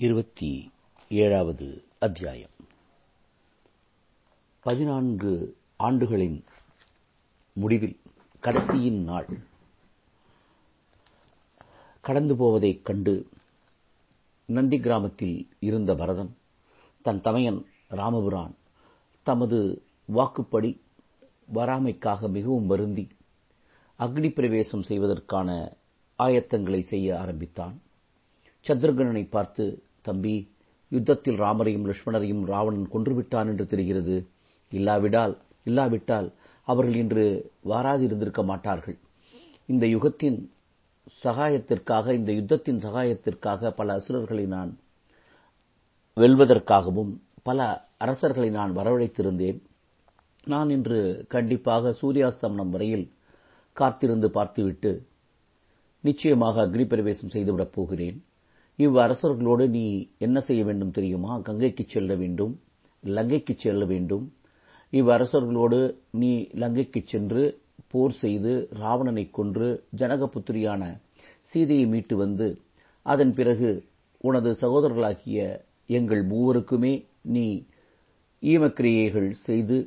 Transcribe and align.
இருபத்தி 0.00 0.70
ஏழாவது 1.08 1.84
அத்தியாயம். 1.98 2.50
பதினான்கு 4.60 5.56
ஆண்டுகளின் 5.78 6.42
முடிவில் 7.52 8.00
கடைசியின் 8.40 9.04
நாள். 9.04 9.26
கடந்து 12.00 12.36
போவதைக் 12.36 12.84
கண்டு 12.84 13.28
நந்தி 14.44 14.80
கிராமத்தில் 14.80 15.48
இருந்த 15.58 15.94
பரதன் 15.94 16.36
தன் 17.02 17.20
தமையன் 17.20 17.66
ராமபுரான் 17.90 18.54
தமது 19.22 19.82
வாக்குப்படி 20.04 20.80
வராமைக்காக 21.54 22.30
மிகவும் 22.30 22.66
வருந்தி 22.66 23.08
அக்னி 23.98 24.32
பிரவேசம் 24.32 24.82
செய்வதற்கான 24.82 25.72
ஆயத்தங்களை 26.18 26.80
செய்ய 26.80 27.20
ஆரம்பித்தான். 27.20 27.80
சத்ருகனனை 28.66 29.28
பார்த்து 29.28 29.82
தம்பி 30.02 30.52
யுத்தத்தில் 30.88 31.40
ராமரையும் 31.40 31.86
லட்சுமணரையும் 31.86 32.44
ராவணன் 32.44 32.88
கொன்றுவிட்டான் 32.92 33.46
என்று 33.46 33.66
தெரிகிறது. 33.66 34.28
இல்லாவிடால் 34.72 35.36
இல்லாவிட்டால் 35.64 36.32
அவர்கள் 36.62 36.94
இன்று 36.94 37.52
வாராதிருந்திருக்க 37.64 38.44
மாட்டார்கள். 38.44 38.98
இந்த 39.66 39.86
யுகத்தின் 39.86 40.38
சகாயத்திற்காக 41.24 42.12
இந்த 42.12 42.32
யுத்தத்தின் 42.32 42.80
சகாயத்திற்காக 42.82 43.70
பல 43.70 43.92
அசுரர்களை 43.92 44.46
நான் 44.46 44.78
வெல்வதற்காகவும் 46.16 47.12
பல 47.42 47.88
அரசர்களை 47.98 48.50
நான் 48.50 48.76
வரவழைத்திருந்தேன். 48.76 49.58
நான் 50.44 50.70
இன்று 50.70 51.24
கண்டிப்பாக 51.28 51.94
சூரியாஸ்தமனம் 52.02 52.70
வரையில் 52.70 53.06
காத்திருந்து 53.72 54.30
பார்த்துவிட்டு 54.30 55.06
நிச்சயமாக 56.00 56.66
அக்னி 56.66 56.86
பிரவேசம் 56.86 57.28
செய்துவிடப் 57.28 57.72
போகிறேன். 57.72 58.24
இவ் 58.82 58.96
அரசர்களோடு 58.96 59.64
நீ 59.68 59.84
என்ன 60.18 60.38
செய்ய 60.40 60.64
வேண்டும் 60.64 60.90
தெரியுமா? 60.90 61.32
கங்கைக்கு 61.38 61.84
செல்ல 61.88 62.14
வேண்டும் 62.14 62.52
லங்கைக்கு 63.04 63.54
செல்ல 63.56 63.84
வேண்டும். 63.84 64.24
இவ் 64.92 65.08
அரசர்களோடு 65.08 65.80
நீ 66.10 66.32
லங்கைக்கு 66.62 67.00
சென்று 67.04 67.42
போர் 67.88 68.14
செய்து 68.22 68.52
ராவணனை 68.80 69.24
கொன்று 69.30 69.68
ஜனகபுத்திரியான 69.96 70.82
சீதையை 71.40 71.86
மீட்டு 71.86 72.16
வந்து 72.16 72.48
அதன் 73.06 73.32
பிறகு 73.34 73.70
உனது 74.24 74.50
சகோதரர்களாகிய 74.60 75.38
எங்கள் 75.86 76.22
மூவருக்குமே 76.26 76.94
நீ 77.34 77.46
ஈமக்கிரியைகள் 78.42 79.30
செய்து 79.46 79.78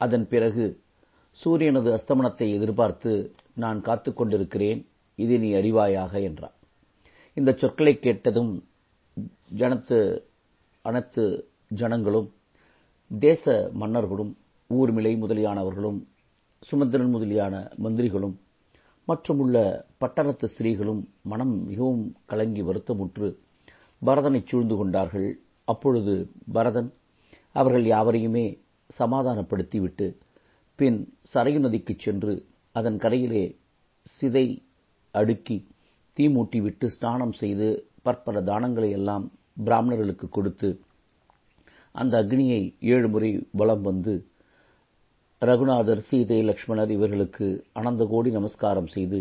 அதன் 0.00 0.26
பிறகு 0.28 0.66
சூரியனது 1.38 1.90
அஸ்தமனத்தை 1.98 2.48
எதிர்பார்த்து 2.54 3.12
நான் 3.54 3.80
காத்துக் 3.80 4.16
கொண்டிருக்கிறேன் 4.16 4.80
இதை 5.18 5.36
நீ 5.38 5.50
அறிவாயாக 5.52 6.12
என்றார். 6.22 6.56
இந்த 7.36 7.52
சொற்களை 7.52 7.98
கேட்டதும் 7.98 8.52
ஜனத்து 9.58 9.98
அனைத்து 10.84 11.22
ஜனங்களும் 11.72 12.28
தேச 13.10 13.44
மன்னர்களும் 13.72 14.32
ஊர்மிளை 14.70 15.12
முதலியானவர்களும் 15.18 15.98
சுமந்திரன் 16.62 17.12
முதலியான 17.14 17.54
மந்திரிகளும் 17.76 18.36
மற்றும் 19.08 19.38
உள்ள 19.38 19.56
பட்டணத்து 19.98 20.48
ஸ்திரீகளும் 20.48 21.02
மனம் 21.22 21.66
மிகவும் 21.66 22.16
கலங்கி 22.26 22.62
வருத்தமுற்று 22.62 23.28
பரதனை 24.02 24.40
சூழ்ந்து 24.46 24.76
கொண்டார்கள். 24.76 25.28
அப்பொழுது 25.68 26.14
பரதன் 26.52 26.88
அவர்கள் 27.52 27.84
யாவரையுமே 27.84 28.46
சமாதானப்படுத்திவிட்டு 28.90 30.06
பின் 30.78 30.98
சரையு 31.34 31.60
நதிக்குச் 31.64 31.98
சென்று 31.98 32.32
அதன் 32.74 32.96
கரையிலே 32.96 33.44
சிதை 34.06 34.46
அடுக்கி 35.14 35.56
தீ 36.16 36.24
மூட்டிவிட்டு 36.28 36.86
ஸ்நானம் 36.86 37.32
செய்து 37.32 37.68
பற்பல 38.02 38.42
தானங்களை 38.42 38.90
எல்லாம் 38.90 39.32
பிராமணர்களுக்கு 39.64 40.28
கொடுத்து 40.28 40.68
அந்த 41.94 42.22
அக்னியை 42.22 42.74
ஏழு 42.78 43.08
முறை 43.08 43.46
வலம் 43.50 43.82
வந்து 43.82 44.14
ரகுநாதர் 45.42 45.98
சீதை 45.98 46.38
லக்ஷ்மணர் 46.42 46.90
இவர்களுக்கு 46.90 47.46
அனந்த 47.72 48.06
கோடி 48.06 48.30
நமஸ்காரம் 48.30 48.86
செய்து 48.86 49.18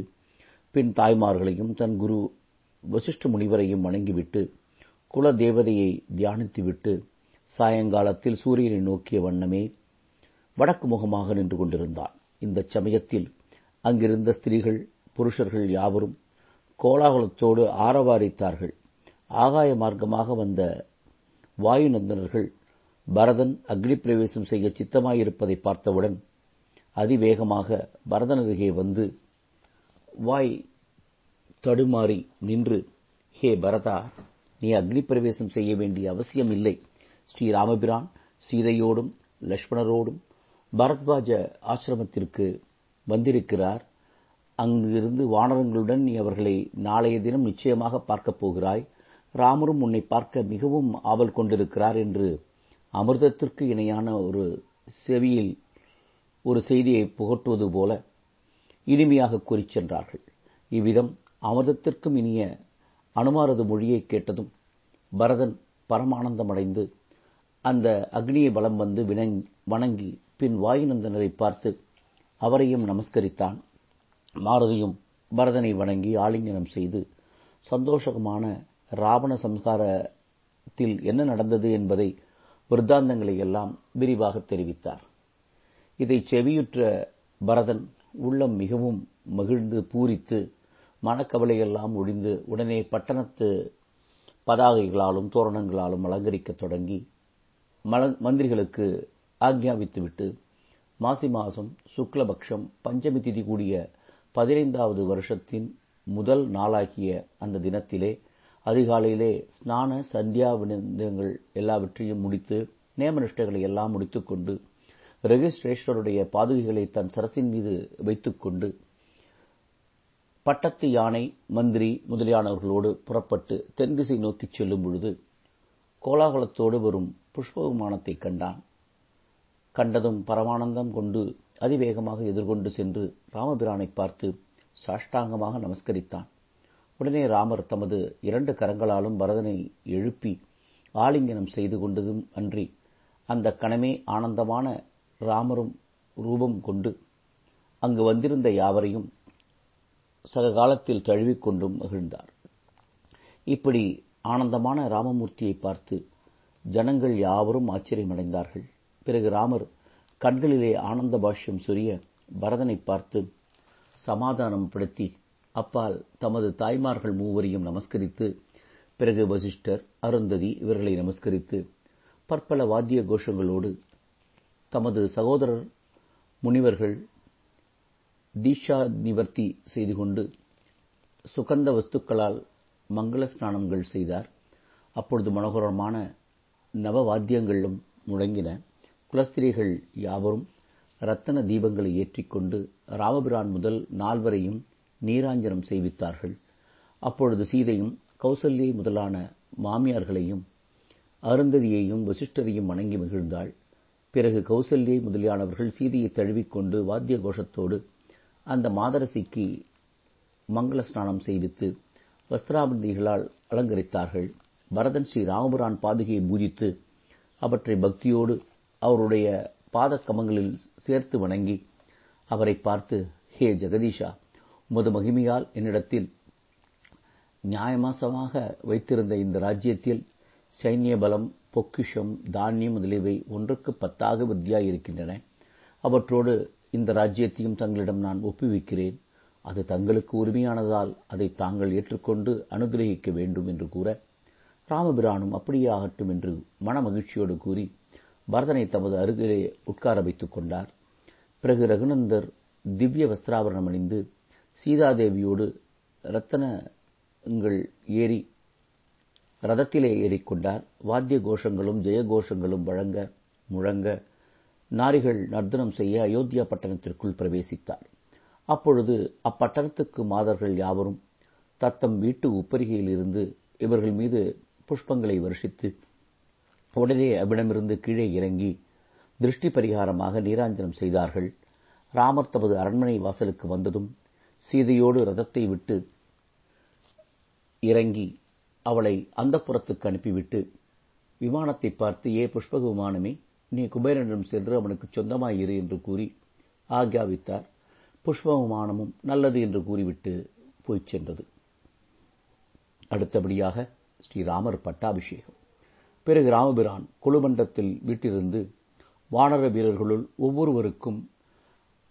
பின் 0.72 0.92
தாய்மார்களையும் 0.92 1.74
தன் 1.74 1.96
குரு 1.96 2.18
வசிஷ்ட 2.84 3.28
முனிவரையும் 3.28 3.86
வணங்கிவிட்டு 3.86 4.54
குல 5.08 5.32
தேவதையை 5.34 5.90
தியானித்துவிட்டு 6.16 6.94
சாயங்காலத்தில் 7.50 8.34
சூரியனை 8.34 8.80
நோக்கிய 8.80 9.22
வண்ணமே 9.22 9.64
வடக்கு 10.58 10.88
முகமாக 10.88 11.34
நின்று 11.34 11.58
கொண்டிருந்தான். 11.58 12.14
இந்த 12.40 12.66
சமயத்தில் 12.68 13.28
அங்கிருந்த 13.82 14.32
ஸ்திரீகள் 14.32 14.80
புருஷர்கள் 15.14 15.70
யாவரும் 15.70 16.16
கோலாகலத்தோடு 16.80 17.64
ஆரவாரித்தார்கள். 17.88 18.74
ஆகாய 19.44 19.70
மார்க்கமாக 19.76 20.36
வந்த 20.36 20.62
வாயு 21.58 21.88
நந்தனர்கள் 21.90 22.48
பரதன் 23.08 23.54
அக்னி 23.68 23.96
பிரவேசம் 23.96 24.48
செய்ய 24.52 24.68
சித்தமாயிருப்பதை 24.78 25.56
பார்த்தவுடன் 25.62 26.18
அதிவேகமாக 26.98 27.70
பரதன் 28.10 28.42
அருகே 28.44 28.70
வந்து 28.74 29.04
வாய் 30.28 30.54
தடுமாறி 31.64 32.20
நின்று 32.48 32.78
ஹே 33.40 33.52
பரதா 33.66 33.98
நீ 34.62 34.70
அக்னி 34.80 35.02
பிரவேசம் 35.02 35.50
செய்ய 35.50 35.72
வேண்டிய 35.76 36.12
அவசியம் 36.12 36.52
இல்லை 36.52 36.76
ஸ்ரீராமபிரான் 37.32 38.08
சீதையோடும் 38.44 39.12
லட்சுமணரோடும் 39.52 40.20
பரத்வாஜ 40.74 41.30
ஆசிரமத்திற்கு 41.74 42.46
வந்திருக்கிறார். 43.08 43.84
அங்கிருந்து 44.64 45.24
வானரங்களுடன் 45.34 46.04
நீ 46.08 46.14
அவர்களை 46.16 46.56
நாளைய 46.88 47.18
தினம் 47.22 47.48
நிச்சயமாக 47.50 48.00
பார்க்கப் 48.10 48.40
போகிறாய். 48.42 48.84
ராமரும் 49.36 49.82
உன்னை 49.82 50.02
பார்க்க 50.14 50.44
மிகவும் 50.52 50.90
ஆவல் 51.12 51.36
கொண்டிருக்கிறார் 51.38 51.98
என்று 52.06 52.28
அமிர்தத்திற்கு 52.94 53.64
இணையான 53.74 54.08
ஒரு 54.26 54.44
செவியில் 55.04 55.52
ஒரு 56.46 56.60
செய்தியை 56.62 57.06
புகட்டுவது 57.20 57.68
போல 57.72 57.92
இனிமையாக 58.88 59.42
கூறிச் 59.50 59.74
சென்றார்கள். 59.76 60.24
இவ்விதம் 60.72 61.12
அமிர்தத்திற்கும் 61.42 62.18
இனிய 62.22 62.42
அனுமாரது 63.16 63.64
மொழியை 63.66 64.00
கேட்டதும் 64.06 64.52
பரதன் 65.12 65.56
பரமானந்தமடைந்து 65.90 66.84
அந்த 67.66 67.88
அக்னியை 68.20 68.52
பலம் 68.52 68.76
வந்து 68.76 69.02
வணங்கி 69.74 70.10
பின் 70.40 70.58
வாயுநந்தனரை 70.64 71.30
பார்த்து 71.42 71.70
அவரையும் 72.42 72.88
நமஸ்கரித்தான். 72.88 73.58
மாருதியும் 74.36 74.96
பரதனை 75.32 75.76
வணங்கி 75.76 76.18
ஆலிங்கனம் 76.18 76.66
செய்து 76.66 77.00
சந்தோஷகமான 77.72 78.44
ராவண 78.90 79.34
சம்ஹாரத்தில் 79.44 81.04
என்ன 81.04 81.24
நடந்தது 81.24 81.72
என்பதை 81.72 82.08
விருத்தாந்தங்களை 82.72 83.38
எல்லாம் 83.38 83.80
விரிவாக 83.92 84.40
தெரிவித்தார். 84.40 85.04
இதை 86.00 86.26
செவியுற்ற 86.30 87.08
பரதன் 87.42 87.84
உள்ளம் 88.12 88.56
மிகவும் 88.56 89.00
மகிழ்ந்து 89.24 89.88
பூரித்து 89.94 90.40
மனக்கவலையெல்லாம் 91.04 91.94
ஒழிந்து 91.94 92.44
உடனே 92.46 92.82
பட்டணத்து 92.84 93.50
பதாகைகளாலும் 94.48 95.30
தோரணங்களாலும் 95.34 96.06
அலங்கரிக்கத் 96.06 96.56
தொடங்கி 96.56 97.00
மந்திரிகளுக்கு 98.22 98.86
ஆக்ஞாபித்துவிட்டு 99.42 100.28
மாசி 101.00 101.30
மாதம் 101.30 101.76
சுக்லபக்ஷம் 101.98 102.66
பஞ்சமி 102.84 103.20
திதி 103.20 103.46
கூடிய 103.46 103.74
பதினைந்தாவது 104.34 105.06
வருஷத்தின் 105.06 105.68
முதல் 106.08 106.50
நாளாகிய 106.50 107.10
அந்த 107.38 107.58
தினத்திலே 107.60 108.12
அதிகாலையிலே 108.66 109.32
ஸ்நான 109.58 110.04
சந்தியா 110.14 110.50
வினந்தங்கள் 110.60 111.32
எல்லாவற்றையும் 111.54 112.20
முடித்து 112.20 112.58
நேமனிஷ்டைகளை 112.98 113.62
எல்லாம் 113.62 113.92
முடித்துக்கொண்டு 113.92 114.54
ரெகிஸ்ட்ரேஷருடைய 115.24 116.22
பாதுகைகளை 116.34 116.92
தன் 116.92 117.12
சரசின் 117.16 117.50
மீது 117.50 117.74
வைத்துக்கொண்டு 117.98 118.70
பட்டத்து 120.44 120.90
யானை 120.90 121.24
மந்திரி 121.48 122.04
முதலியானவர்களோடு 122.10 122.92
புறப்பட்டு 123.06 123.66
தென்திசை 123.76 124.18
நோக்கிச் 124.18 124.54
செல்லும் 124.54 124.82
பொழுது 124.82 125.12
கோலாகலத்தோடு 126.06 126.82
வரும் 126.82 127.10
புஷ்ப 127.36 128.18
கண்டான். 128.18 128.64
கண்டதும் 129.72 130.24
பரமானந்தம் 130.28 130.92
கொண்டு 130.92 131.22
அதிவேகமாக 131.64 132.20
எதிர்கொண்டு 132.32 132.70
சென்று 132.78 133.04
ராமபிரானை 133.36 133.88
பார்த்து 134.00 134.28
சாஷ்டாங்கமாக 134.78 135.60
நமஸ்கரித்தான். 135.66 136.28
உடனே 137.00 137.24
ராமர் 137.34 137.70
தமது 137.72 137.98
இரண்டு 138.30 138.52
கரங்களாலும் 138.60 139.20
பரதனை 139.22 139.56
எழுப்பி 139.98 140.34
ஆலிங்கனம் 140.96 141.54
செய்து 141.56 141.78
கொண்டதும் 141.78 142.22
அன்றி 142.40 142.66
அந்த 143.30 143.48
கணமே 143.62 143.92
ஆனந்தமான 144.16 144.68
ராமரும் 145.22 145.74
ரூபம் 146.18 146.58
கொண்டு 146.62 146.92
அங்கு 147.84 148.04
வந்திருந்த 148.04 148.50
யாவரையும் 148.62 149.08
சக 150.34 150.46
காலத்தில் 150.52 151.06
தழுவிக்கொண்டும் 151.08 151.78
மகிழ்ந்தார். 151.82 152.30
இப்படி 153.48 153.84
ஆனந்தமான 154.34 154.80
ராமமூர்த்தியை 154.88 155.56
பார்த்து 155.66 155.96
ஜனங்கள் 156.66 157.16
யாவரும் 157.18 157.72
ஆச்சரியமடைந்தார்கள். 157.76 158.66
பிறகு 159.06 159.30
ராமர் 159.38 159.66
கண்களிலே 160.24 160.72
ஆனந்த 160.90 161.16
பாஷ்யம் 161.18 161.64
சொரிய 161.66 161.92
பரதனை 162.42 162.76
பார்த்து 162.84 163.20
சமாதானம் 164.00 164.68
படுத்தி 164.70 165.08
அப்பால் 165.56 165.98
தமது 166.18 166.48
தாய்மார்கள் 166.56 167.14
மூவரையும் 167.14 167.66
நமஸ்கரித்து 167.68 168.28
பிறகு 169.00 169.24
வசிஷ்டர் 169.28 169.82
அருந்ததி 170.00 170.50
இவர்களை 170.64 170.94
நமஸ்கரித்து 171.02 171.58
பற்பல 172.30 172.66
வாத்திய 172.66 173.02
கோஷங்களோடு 173.02 173.72
தமது 174.74 175.02
சகோதரர் 175.08 175.64
முனிவர்கள் 176.44 176.96
தீஷா 178.36 178.78
நிவர்த்தி 179.06 179.48
செய்து 179.64 179.94
கொண்டு 179.96 180.24
சுகந்த 181.26 181.70
வஸ்துக்களால் 181.78 182.38
மங்கள 182.90 183.28
ஸ்நானங்கள் 183.34 183.84
செய்தார். 183.94 184.28
அப்பொழுது 184.96 185.30
மனோகரமான 185.32 185.96
நவவாத்தியங்களும் 186.74 187.78
முழங்கின. 188.08 188.50
குலஸ்திரீகள் 189.14 189.72
யாவரும் 190.04 190.46
ரத்தன 191.02 191.42
தீபங்களை 191.50 191.90
ஏற்றிக்கொண்டு 192.02 192.60
ராமபிரான் 193.00 193.50
முதல் 193.56 193.78
நால்வரையும் 194.00 194.60
நீராஞ்சனம் 195.02 195.66
செய்வித்தார்கள். 195.70 196.34
அப்பொழுது 197.02 197.44
சீதையும் 197.46 197.92
கௌசல்யை 198.24 198.70
முதலான 198.74 199.16
மாமியார்களையும் 199.64 200.42
அருந்ததியையும் 201.24 202.06
வசிஷ்டரையும் 202.10 202.70
வணங்கி 202.72 202.98
மகிழ்ந்தாள். 202.98 203.52
பிறகு 204.14 204.40
கௌசல்யை 204.50 204.96
முதலியானவர்கள் 205.08 205.76
சீதையை 205.78 206.10
தழுவிக்கொண்டு 206.12 206.80
வாத்திய 206.90 207.20
கோஷத்தோடு 207.26 207.78
அந்த 208.48 208.70
மாதரசிக்கு 208.70 209.46
மங்கள 210.50 210.80
ஸ்நானம் 210.90 211.22
செய்வித்து 211.26 211.70
வஸ்திராபந்திகளால் 212.30 213.26
அலங்கரித்தார்கள். 213.52 214.28
பரதன் 214.72 215.08
ஸ்ரீ 215.12 215.24
ராமபுரான் 215.24 215.78
பாதுகையை 215.86 216.24
பூஜித்து 216.32 216.70
அவற்றை 217.42 217.76
பக்தியோடு 217.86 218.36
அவருடைய 218.86 219.28
பாதக்கமங்களில் 219.74 220.54
சேர்த்து 220.86 221.16
வணங்கி 221.20 221.56
அவரை 222.30 222.56
பார்த்து 222.68 222.98
ஹே 223.36 223.48
ஜெகதீஷா 223.54 224.10
உமது 224.70 224.90
மகிமையால் 224.92 225.46
என்னிடத்தில் 225.54 226.08
நியாயமாசமாக 227.44 228.34
வைத்திருந்த 228.62 229.14
இந்த 229.18 229.38
ராஜ்யத்தில் 229.40 230.02
சைன்ய 230.56 230.96
பலம் 230.98 231.28
பொக்கிஷம் 231.50 232.12
தானியம் 232.32 232.76
முதலியவை 232.76 233.16
ஒன்றுக்கு 233.28 233.72
பத்தாக 233.74 234.26
வித்தியாயிருக்கின்றன. 234.32 235.12
அவற்றோடு 235.84 236.34
இந்த 236.70 236.90
ராஜ்யத்தையும் 236.94 237.60
தங்களிடம் 237.62 238.02
நான் 238.06 238.20
ஒப்புவிக்கிறேன். 238.24 238.96
அது 239.46 239.62
தங்களுக்கு 239.66 240.14
உரிமையானதால் 240.24 240.92
அதை 241.08 241.28
தாங்கள் 241.36 241.72
ஏற்றுக்கொண்டு 241.72 242.32
அனுகிரகிக்க 242.56 243.12
வேண்டும் 243.12 243.48
என்று 243.48 243.66
கூற 243.70 243.88
ராமபிரானும் 244.70 245.34
அப்படியே 245.38 245.68
ஆகட்டும் 245.78 246.10
என்று 246.10 246.32
மன 246.58 246.76
மகிழ்ச்சியோடு 246.82 247.36
கூறி 247.38 247.66
பரதனை 248.28 248.64
தமது 248.70 248.96
அருகிலே 248.98 249.40
உட்கார 249.64 250.02
வைத்துக் 250.02 250.32
கொண்டார். 250.32 250.70
பிறகு 251.44 251.64
ரகுநந்தர் 251.68 252.28
திவ்ய 252.66 253.06
வஸ்திராபரணம் 253.08 253.68
அணிந்து 253.68 253.98
சீதாதேவியோடு 254.62 255.46
ரத்தனங்கள் 256.04 257.60
ஏறி 258.02 258.20
ரதத்திலே 259.44 259.92
ஏறிக்கொண்டார். 260.06 260.64
வாத்திய 260.90 261.20
கோஷங்களும் 261.20 261.80
ஜெய 261.86 262.02
கோஷங்களும் 262.12 262.64
வழங்க 262.64 262.98
முழங்க 263.50 263.88
நாரிகள் 264.72 265.20
நர்த்தனம் 265.28 265.72
செய்ய 265.72 265.96
அயோத்தியா 266.04 266.44
பட்டணத்திற்குள் 266.52 267.18
பிரவேசித்தார். 267.20 267.84
அப்பொழுது 268.50 268.96
அப்பட்டணத்துக்கு 269.30 270.02
மாதர்கள் 270.06 270.56
யாவரும் 270.58 271.00
தத்தம் 271.62 271.98
வீட்டு 272.00 272.28
உப்பரிகையில் 272.32 272.92
இருந்து 272.96 273.22
இவர்கள் 273.58 273.92
மீது 273.92 274.22
புஷ்பங்களை 274.70 275.18
வருஷித்து 275.20 275.68
உடனே 276.82 277.10
அவ்விடமிருந்து 277.22 277.76
கீழே 277.80 278.06
இறங்கி 278.12 278.52
திருஷ்டி 279.20 279.48
பரிகாரமாக 279.48 280.22
நீராஞ்சனம் 280.28 280.80
செய்தார்கள். 280.80 281.28
ராமர் 281.94 282.30
தமது 282.30 282.54
அரண்மனை 282.58 282.96
வாசலுக்கு 283.00 283.48
வந்ததும் 283.48 283.90
சீதையோடு 284.48 285.00
ரதத்தை 285.10 285.44
விட்டு 285.50 285.76
இறங்கி 287.64 288.08
அவளை 288.66 288.96
அந்த 289.22 289.36
புறத்துக்கு 289.38 289.88
அனுப்பிவிட்டு 289.90 290.40
விமானத்தை 291.22 291.70
பார்த்து 291.72 292.08
ஏ 292.16 292.24
புஷ்பக 292.34 292.64
விமானமே 292.72 293.14
நீ 293.52 293.64
குபேரனிடம் 293.66 294.30
சென்று 294.32 294.54
அவனுக்கு 294.60 294.88
சொந்தமாயிரு 294.88 295.56
என்று 295.62 295.78
கூறி 295.82 296.08
ஆக்யாவித்தார் 296.70 297.46
புஷ்ப 298.06 298.36
விமானமும் 298.42 298.92
நல்லது 299.02 299.40
என்று 299.42 299.60
கூறிவிட்டு 299.64 300.14
போய்ச் 300.66 300.90
சென்றது. 300.92 301.24
அடுத்தபடியாக 302.88 303.66
ஸ்ரீராமர் 304.06 304.60
பட்டாபிஷேகம். 304.64 305.40
பிறகு 306.04 306.30
ராமபிரான் 306.30 306.90
குழுமண்டத்தில் 307.00 307.82
வீட்டிலிருந்து 307.84 308.54
வானர 309.12 309.52
வீரர்களுள் 309.52 310.10
ஒவ்வொருவருக்கும் 310.16 311.10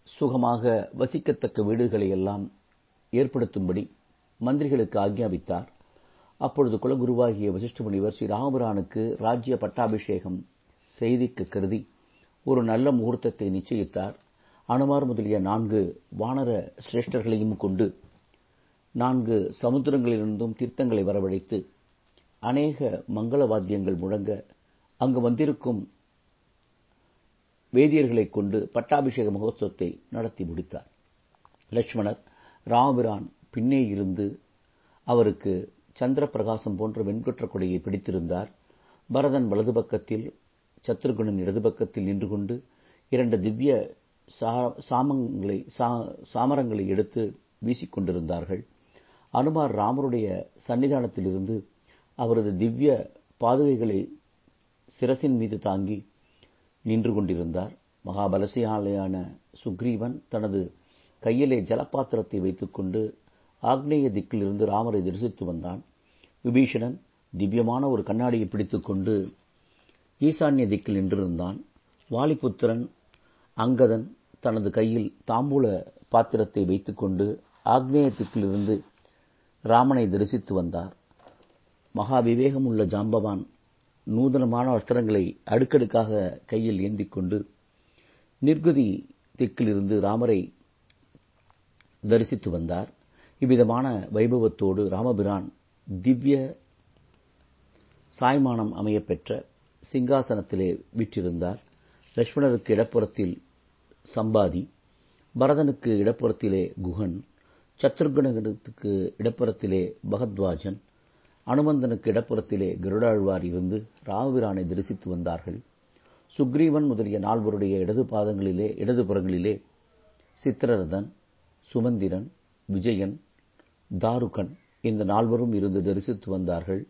சுகமாக 0.02 0.90
வசிக்கத்தக்க 0.98 1.64
வீடுகளை 1.64 2.08
எல்லாம் 2.08 2.52
ஏற்படுத்தும்படி 3.12 3.90
மந்திரிகளுக்கு 4.40 5.00
ஆக்ஞாபித்தார். 5.00 5.68
அப்பொழுது 6.36 6.76
குலகுருவாகிய 6.76 7.48
வசிஷ்ட 7.52 7.82
முனிவர் 7.82 8.12
ஸ்ரீ 8.12 8.26
ராமபிரானுக்கு 8.26 9.16
ராஜ்ய 9.18 9.56
பட்டாபிஷேகம் 9.56 10.46
செய்திக்கு 11.00 11.48
கருதி 11.48 11.88
ஒரு 12.44 12.62
நல்ல 12.62 12.92
முகூர்த்தத்தை 12.92 13.48
நிச்சயித்தார். 13.48 14.14
அனுமார் 14.64 15.04
முதலிய 15.04 15.38
நான்கு 15.38 16.02
வானர 16.18 16.72
சிரேஷ்டர்களையும் 16.84 17.56
கொண்டு 17.56 17.98
நான்கு 18.92 19.54
சமுத்திரங்களிலிருந்தும் 19.62 20.56
தீர்த்தங்களை 20.58 21.04
வரவழைத்து 21.04 21.58
அநேக 22.42 22.78
மங்கள 23.16 23.42
வாத்தியங்கள் 23.46 23.96
முழங்க 23.96 24.30
அங்கு 25.00 25.20
வந்திருக்கும் 25.20 25.80
வேதியர்களைக் 27.72 28.30
கொண்டு 28.30 28.58
பட்டாபிஷேக 28.72 29.30
மகோத்சவத்தை 29.30 29.88
நடத்தி 30.10 30.44
முடித்தார். 30.44 30.88
லட்சுமணர் 31.70 32.20
ராமபிரான் 32.66 33.26
பின்னே 33.50 33.80
இருந்து 33.86 34.26
அவருக்கு 35.06 35.52
சந்திர 35.92 36.24
பிரகாசம் 36.28 36.76
போன்ற 36.76 37.02
வெண்கொற்ற 37.02 37.46
கொடையை 37.46 37.78
பிடித்திருந்தார். 37.80 38.50
பரதன் 39.10 39.48
வலது 39.48 39.72
பக்கத்தில் 39.72 40.26
சத்ருகுணன் 40.84 41.38
இடது 41.38 41.60
பக்கத்தில் 41.60 42.04
நின்று 42.04 42.28
கொண்டு 42.28 42.54
இரண்டு 43.12 43.40
திவ்ய 43.40 43.72
சாமங்களை 44.90 45.58
சாமரங்களை 46.34 46.84
எடுத்து 46.86 47.22
வீசிக்கொண்டிருந்தார்கள் 47.64 48.62
அனுமார் 49.34 49.74
ராமருடைய 49.76 50.26
சன்னிதானத்திலிருந்து 50.68 51.54
அவரது 52.14 52.56
திவ்ய 52.56 53.10
பாதுகைகளை 53.40 54.12
சிரசின் 55.00 55.36
மீது 55.36 55.58
தாங்கி 55.58 56.06
நின்று 56.82 57.14
கொண்டிருந்தார். 57.14 57.72
மகாபலசாலியான 58.06 59.38
சுக்ரீவன் 59.64 60.22
தனது 60.28 60.74
கையிலே 61.20 61.60
ஜலபாத்திரத்தை 61.60 62.40
வைத்துக்கொண்டு 62.40 63.18
ஆக்னேய 63.62 64.06
திக்கிலிருந்து 64.10 64.64
ராமரை 64.64 65.02
தரிசித்து 65.02 65.44
வந்தான். 65.44 65.84
விபீஷணன் 66.44 66.96
திவ்யமான 67.38 67.88
ஒரு 67.88 68.02
கண்ணாடியை 68.02 68.46
பிடித்துக்கொண்டு 68.46 69.32
ஈசான்ய 70.20 70.64
திக்கில் 70.68 70.98
நின்றிருந்தான். 70.98 71.58
வாலிபுத்திரன் 72.10 72.90
அங்கதன் 73.56 74.06
தனது 74.40 74.70
கையில் 74.70 75.16
தாம்பூல 75.30 75.66
பாத்திரத்தை 76.08 76.64
வைத்துக்கொண்டு 76.64 77.42
ஆக்னேய 77.64 78.12
திக்கிலிருந்து 78.18 78.82
ராமனை 79.62 80.08
தரிசித்து 80.08 80.54
வந்தார். 80.54 80.92
மகா 81.94 82.20
விவேகம் 82.20 82.64
உள்ள 82.64 82.84
ஜாம்பவான் 82.84 83.46
நூதனமான 84.06 84.66
வஸ்திரங்களை 84.76 85.40
அடுக்கடுக்காக 85.44 86.40
கையில் 86.46 86.80
ஏந்திக் 86.80 87.10
கொண்டு 87.10 87.48
நிர்குதி 88.38 88.86
திக்கிலிருந்து 89.38 89.98
ராமரை 89.98 90.54
தரிசித்து 92.00 92.50
வந்தார். 92.50 92.88
இவ்விதமான 93.38 94.08
வைபவத்தோடு 94.12 94.88
ராமபிரான் 94.88 95.52
திவ்ய 96.02 96.60
சாய்மானம் 98.20 98.72
அமையப்பெற்ற 98.72 99.44
சிங்காசனத்திலே 99.92 100.80
விற்றிருந்தார் 100.96 101.60
லட்சுமணருக்கு 102.16 102.70
இடப்புறத்தில் 102.76 103.42
சம்பாதி 104.14 104.68
பரதனுக்கு 105.38 105.90
இடப்புறத்திலே 106.02 106.72
குஹன் 106.82 107.16
சத்ருகுணத்துக்கு 107.80 109.14
இடப்புறத்திலே 109.18 109.94
பகத்வாஜன் 110.10 110.78
அனுமந்தனுக்கு 111.46 112.10
இடப்புறத்திலே 112.12 112.80
கருடாழ்வார் 112.80 113.42
இருந்து 113.42 113.86
ராமபிரானை 114.06 114.66
தரிசித்து 114.66 115.10
வந்தார்கள். 115.10 115.60
சுக்ரீவன் 116.38 116.86
முதலிய 116.86 117.18
நால்வருடைய 117.18 117.78
இடது 117.78 118.02
பாதங்களிலே 118.02 118.78
இடது 118.78 119.02
புறங்களிலே 119.04 119.62
சித்திரரதன் 120.44 121.12
சுமந்திரன் 121.60 122.32
விஜயன் 122.64 123.20
தாருகன் 123.98 124.50
இந்த 124.80 125.04
நால்வரும் 125.04 125.52
இருந்து 125.52 125.82
தரிசித்து 125.82 126.30
வந்தார்கள். 126.30 126.86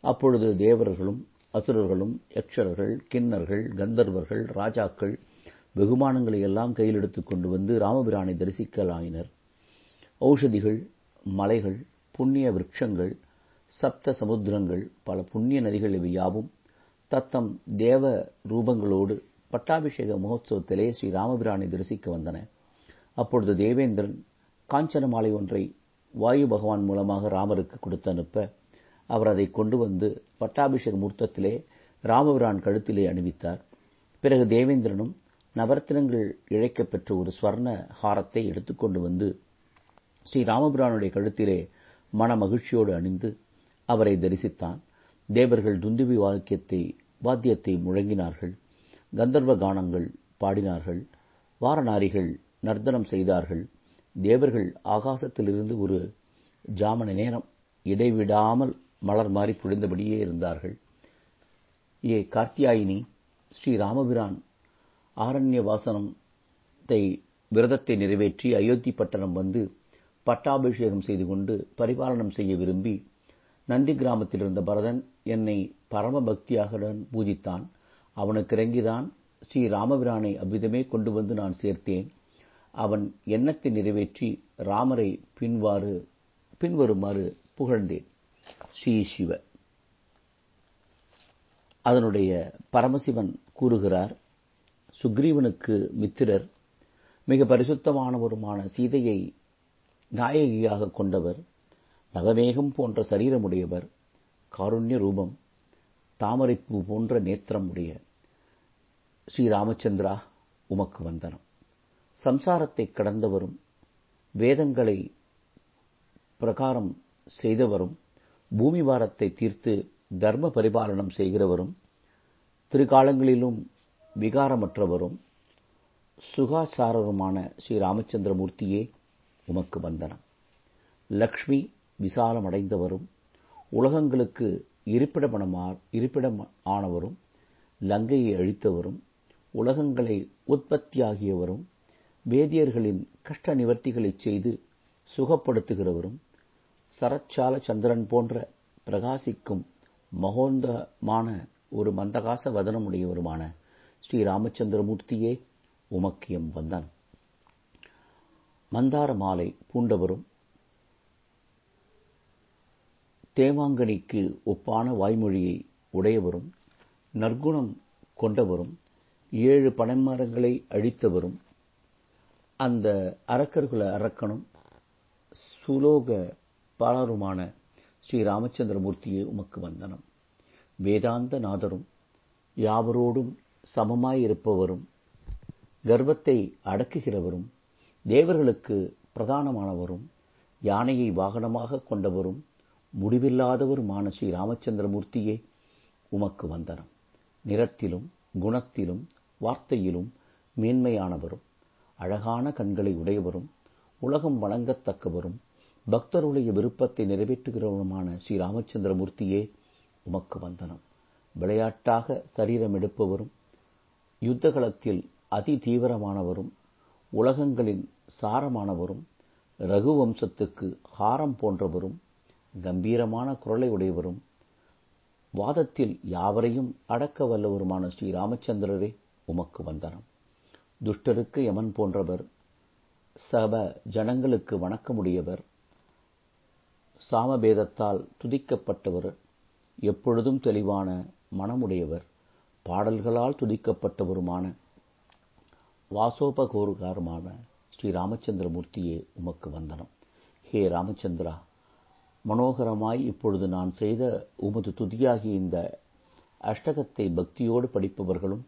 அப்பொழுது 0.00 0.56
தேவர்களும் 0.56 1.26
அசுரர்களும் 1.50 2.20
யக்ஷர்கள் 2.34 2.98
கிண்ணர்கள் 3.14 3.64
கந்தர்வர்கள் 3.76 4.42
ராஜாக்கள் 4.52 5.18
வெகுமானங்களை 5.76 6.40
எல்லாம் 6.40 6.72
கையில் 6.72 6.94
எடுத்துக் 6.94 7.26
கொண்டு 7.26 7.48
வந்து 7.48 7.78
ராமபிரானை 7.78 8.34
தரிசிக்கலாயினர். 8.34 9.30
ஔஷதிகள் 10.20 10.86
மலைகள் 11.24 11.86
புண்ணிய 12.10 12.52
விரட்சங்கள் 12.52 13.16
சப்த 13.78 14.14
சமுத்திரங்கள் 14.20 14.82
பல 15.02 15.18
புண்ணிய 15.32 15.58
நதிகள் 15.62 15.94
இவை 15.98 16.10
யாவும். 16.12 16.48
தத்தம் 17.12 17.48
தேவ 17.76 18.10
ரூபங்களோடு 18.50 19.14
பட்டாபிஷேக 19.50 20.16
மகோத்சவத்திலே 20.24 20.86
ஸ்ரீராமபிரானை 20.98 21.66
தரிசிக்க 21.68 22.06
வந்தன. 22.16 22.36
அப்பொழுது 23.14 23.52
தேவேந்திரன் 23.56 24.16
காஞ்சன 24.68 25.06
மாலை 25.08 25.30
ஒன்றை 25.32 25.62
வாயு 26.14 26.46
பகவான் 26.48 26.84
மூலமாக 26.84 27.28
ராமருக்கு 27.28 27.76
கொடுத்து 27.80 28.10
அனுப்ப 28.10 28.44
அவர் 29.06 29.26
அதை 29.26 29.46
கொண்டு 29.50 29.76
வந்து 29.76 30.08
பட்டாபிஷேக 30.36 30.96
மூர்த்தத்திலே 30.96 31.54
ராமபிரான் 32.04 32.60
கழுத்திலே 32.60 33.04
அணிவித்தார். 33.12 33.60
பிறகு 34.20 34.44
தேவேந்திரனும் 34.54 35.12
நவரத்தினங்கள் 35.56 36.26
இழைக்கப்பெற்ற 36.48 37.10
ஒரு 37.16 37.32
ஸ்வர்ண 37.38 37.68
ஹாரத்தை 38.02 38.42
எடுத்துக்கொண்டு 38.46 39.00
வந்து 39.00 39.28
ஸ்ரீராமபிரானுடைய 40.26 41.10
கழுத்திலே 41.16 41.58
மன 42.12 42.36
மகிழ்ச்சியோடு 42.36 42.92
அணிந்து 42.94 43.28
அவரை 43.88 44.14
தரிசித்தான். 44.16 44.80
தேவர்கள் 45.28 45.78
துந்துபி 45.78 46.16
வாக்கியத்தை 46.24 46.80
வாத்தியத்தை 47.24 47.74
முழங்கினார்கள். 47.86 48.52
கந்தர்வ 49.12 49.52
கானங்கள் 49.56 50.06
பாடினார்கள். 50.42 51.00
வாரணாரிகள் 51.60 52.30
நர்த்தனம் 52.60 53.10
செய்தார்கள். 53.12 53.62
தேவர்கள் 54.16 54.68
ஆகாசத்திலிருந்து 54.94 55.74
ஒரு 55.78 55.98
ஜாமன 56.64 57.12
நேரம் 57.12 57.46
இடைவிடாமல் 57.86 58.72
மலர் 58.98 59.30
மாறி 59.36 59.54
பொழிந்தபடியே 59.62 60.16
இருந்தார்கள். 60.18 60.74
ஏ 62.04 62.18
கார்த்தியாயினி 62.34 62.98
ஸ்ரீ 63.52 63.72
ராமபிரான் 63.76 64.36
ஆரண்ய 65.16 65.60
வாசனத்தை 65.62 67.02
விரதத்தை 67.52 67.94
நிறைவேற்றி 67.96 68.48
அயோத்தி 68.54 68.90
பட்டணம் 68.92 69.32
வந்து 69.32 69.62
பட்டாபிஷேகம் 70.26 71.06
செய்து 71.08 71.24
கொண்டு 71.26 71.54
பரிபாலனம் 71.80 72.34
செய்ய 72.36 72.52
விரும்பி 72.56 72.94
நந்தி 73.68 73.94
கிராமத்தில் 73.94 74.40
இருந்த 74.40 74.60
பரதன் 74.60 75.00
என்னை 75.22 75.74
பரம 75.88 76.20
பக்தியாகடன் 76.20 77.08
பூஜித்தான். 77.12 77.64
அவனுக்கு 78.16 78.56
இறங்கிதான் 78.56 79.06
ஸ்ரீ 79.40 79.68
ராமபிரானை 79.68 80.36
அவ்விதமே 80.36 80.84
கொண்டு 80.84 81.12
வந்து 81.12 81.34
நான் 81.34 81.54
சேர்த்தேன். 81.62 82.06
அவன் 82.74 83.04
எண்ணத்தை 83.24 83.70
நிறைவேற்றி 83.72 84.28
ராமரை 84.56 85.20
பின்வாறு 85.40 85.94
பின்வருமாறு 86.58 87.24
புகழ்ந்தேன். 87.58 88.06
ஸ்ரீ 88.72 89.04
சிவ. 89.04 89.40
அதனுடைய 91.82 92.32
பரமசிவன் 92.70 93.40
கூறுகிறார் 93.52 94.16
சுக்ரீவனுக்கு 95.02 95.88
மித்திரர் 96.00 96.46
மிக 97.28 97.44
பரிசுத்தமானவருமான 97.44 98.64
சீதையை 98.64 99.18
நாயகியாக 100.08 100.88
கொண்டவர் 100.88 101.38
நவமேகம் 102.14 102.72
போன்ற 102.76 103.02
சரீரமுடையவர் 103.10 103.86
காருண்ய 104.52 104.96
ரூபம் 104.96 105.32
தாமரைப்பூ 106.20 106.78
போன்ற 106.88 107.20
நேத்திரம் 107.20 107.68
உடைய 107.68 107.92
ஸ்ரீராமச்சந்திரா 109.28 110.14
உமக்கு 110.70 111.00
வந்தனம். 111.04 111.44
சம்சாரத்தை 112.24 112.84
கடந்தவரும் 112.98 113.56
வேதங்களை 114.34 114.96
பிரகாரம் 116.40 116.90
செய்தவரும் 117.40 117.94
பூமி 118.50 118.82
வாரத்தை 118.82 119.28
தீர்த்து 119.32 119.72
தர்ம 120.18 120.48
பரிபாலனம் 120.48 121.12
செய்கிறவரும் 121.18 121.72
திருகாலங்களிலும் 122.72 123.58
விகாரமற்றவரும் 124.16 125.16
சுகாசாரருமான 126.22 127.36
ஸ்ரீ 127.56 127.76
ராமச்சந்திரமூர்த்தியே 127.78 128.82
உமக்கு 129.48 129.78
வந்தனம். 129.80 130.22
லக்ஷ்மி 131.10 131.60
விசாலமடைந்தவரும் 131.98 133.06
உலகங்களுக்கு 133.72 134.46
இருப்பிடமனமார் 134.84 135.76
இருப்பிடம் 135.90 136.38
ஆனவரும் 136.66 137.16
லங்கையை 137.80 138.32
அழித்தவரும் 138.36 138.98
உலகங்களை 139.54 140.16
உற்பத்தியாகியவரும் 140.48 141.62
வேதியர்களின் 142.26 143.06
கஷ்ட 143.22 143.54
நிவர்த்திகளைச் 143.54 144.18
செய்து 144.18 144.50
சுகப்படுத்துகிறவரும் 145.16 146.18
சரச்சால 147.00 147.60
சந்திரன் 147.60 148.06
போன்ற 148.06 148.34
பிரகாசிக்கும் 148.86 149.62
மகோந்தமான 150.12 151.26
ஒரு 151.68 151.92
மந்தகாச 151.92 152.50
வதனமுடையவருமான 152.50 153.42
ஸ்ரீ 154.00 154.24
ராமச்சந்திரமூர்த்தியே 154.24 155.32
உமக்கியம் 155.90 156.48
வந்தான். 156.52 156.86
மந்தார 158.72 159.16
மாலை 159.16 159.56
பூண்டவரும் 159.72 160.22
தேவாங்கனிக்கு 163.36 164.38
ஒப்பான 164.46 164.96
வாய்மொழியை 164.96 165.66
உடையவரும் 165.90 166.48
நற்குணம் 167.14 167.76
கொண்டவரும் 168.20 168.72
ஏழு 169.30 169.70
பனைமரங்களை 169.70 170.64
அழித்தவரும் 170.70 171.36
அந்த 172.56 173.18
அரக்கர்குல 173.26 173.82
அரக்கனும் 173.98 174.42
சுலோக 175.42 176.36
பாலருமான 176.80 177.52
ஸ்ரீ 178.00 178.22
ராமச்சந்திரமூர்த்தியே 178.22 179.24
உமக்கு 179.24 179.60
வந்தனம். 179.60 180.04
வேதாந்த 180.76 181.38
நாதரும் 181.38 181.86
யாவரோடும் 182.56 183.30
சமமாயிருப்பவரும் 183.76 184.84
கர்வத்தை 185.84 186.58
அடக்குகிறவரும் 186.64 187.46
தேவர்களுக்கு 188.02 188.96
பிரதானமானவரும் 189.16 190.04
யானையை 190.60 191.10
வாகனமாக 191.10 191.82
கொண்டவரும் 191.90 192.40
முடிவில்லாதவருமான 193.00 194.08
ஸ்ரீ 194.08 194.30
ராமச்சந்திரமூர்த்தியே 194.30 195.42
உமக்கு 196.08 196.48
வந்தனம். 196.48 196.86
நிறத்திலும் 197.42 198.06
குணத்திலும் 198.40 199.02
வார்த்தையிலும் 199.40 200.08
மேன்மையானவரும் 200.60 201.42
அழகான 201.94 202.52
கண்களை 202.52 202.96
உடையவரும் 202.96 203.50
உலகம் 203.98 204.42
வணங்கத்தக்கவரும் 204.42 205.36
பக்தருடைய 205.90 206.52
விருப்பத்தை 206.52 207.10
நிறைவேற்றுகிறவருமான 207.10 208.16
ஸ்ரீ 208.16 208.38
ராமச்சந்திரமூர்த்தியே 208.38 209.50
உமக்கு 210.02 210.38
வந்தனம். 210.38 210.80
விளையாட்டாக 211.32 212.24
சரீரம் 212.32 212.74
எடுப்பவரும் 212.74 213.30
யுத்தகலத்தில் 214.20 215.08
அதி 215.28 215.54
தீவிரமானவரும் 215.56 216.50
உலகங்களின் 217.12 217.88
சாரமானவரும் 218.22 219.02
ரகுவம்சத்துக்கு 219.58 220.76
ஹாரம் 220.98 221.36
போன்றவரும் 221.40 222.01
கம்பீரமான 222.54 223.34
குரலை 223.34 223.70
உடையவரும் 223.70 224.22
வாதத்தில் 225.34 226.00
யாவரையும் 226.02 226.76
அடக்க 226.86 227.24
வல்லவருமான 227.24 227.86
ஸ்ரீ 227.86 228.12
ராமச்சந்திரரே 228.12 228.96
உமக்கு 229.24 229.62
வந்தனம். 229.64 230.02
துஷ்டருக்கு 230.84 231.38
யமன் 231.38 231.72
போன்றவர் 231.72 232.24
சப 233.30 233.80
ஜனங்களுக்கு 233.90 234.58
வணக்கமுடையவர் 234.58 235.42
சாமபேதத்தால் 237.10 238.00
துதிக்கப்பட்டவர் 238.24 239.14
எப்பொழுதும் 239.80 240.40
தெளிவான 240.40 241.04
மனமுடையவர் 241.38 242.04
பாடல்களால் 242.62 243.38
துதிக்கப்பட்டவருமான 243.40 244.52
வாசோபகோருகாரமான 245.90 247.34
ஸ்ரீ 247.68 247.90
ராமச்சந்திரமூர்த்தியே 247.90 249.06
உமக்கு 249.12 249.50
வந்தனம். 249.50 249.88
ஹே 250.42 250.68
ராமச்சந்திரா 250.68 251.34
மனோகரமாய் 252.24 253.00
இப்பொழுது 253.02 253.48
நான் 253.48 253.70
செய்த 253.70 254.02
உமது 254.36 254.70
துதியாகிய 254.70 255.32
இந்த 255.34 255.56
அஷ்டகத்தை 256.44 257.06
பக்தியோடு 257.14 257.66
படிப்பவர்களும் 257.66 258.44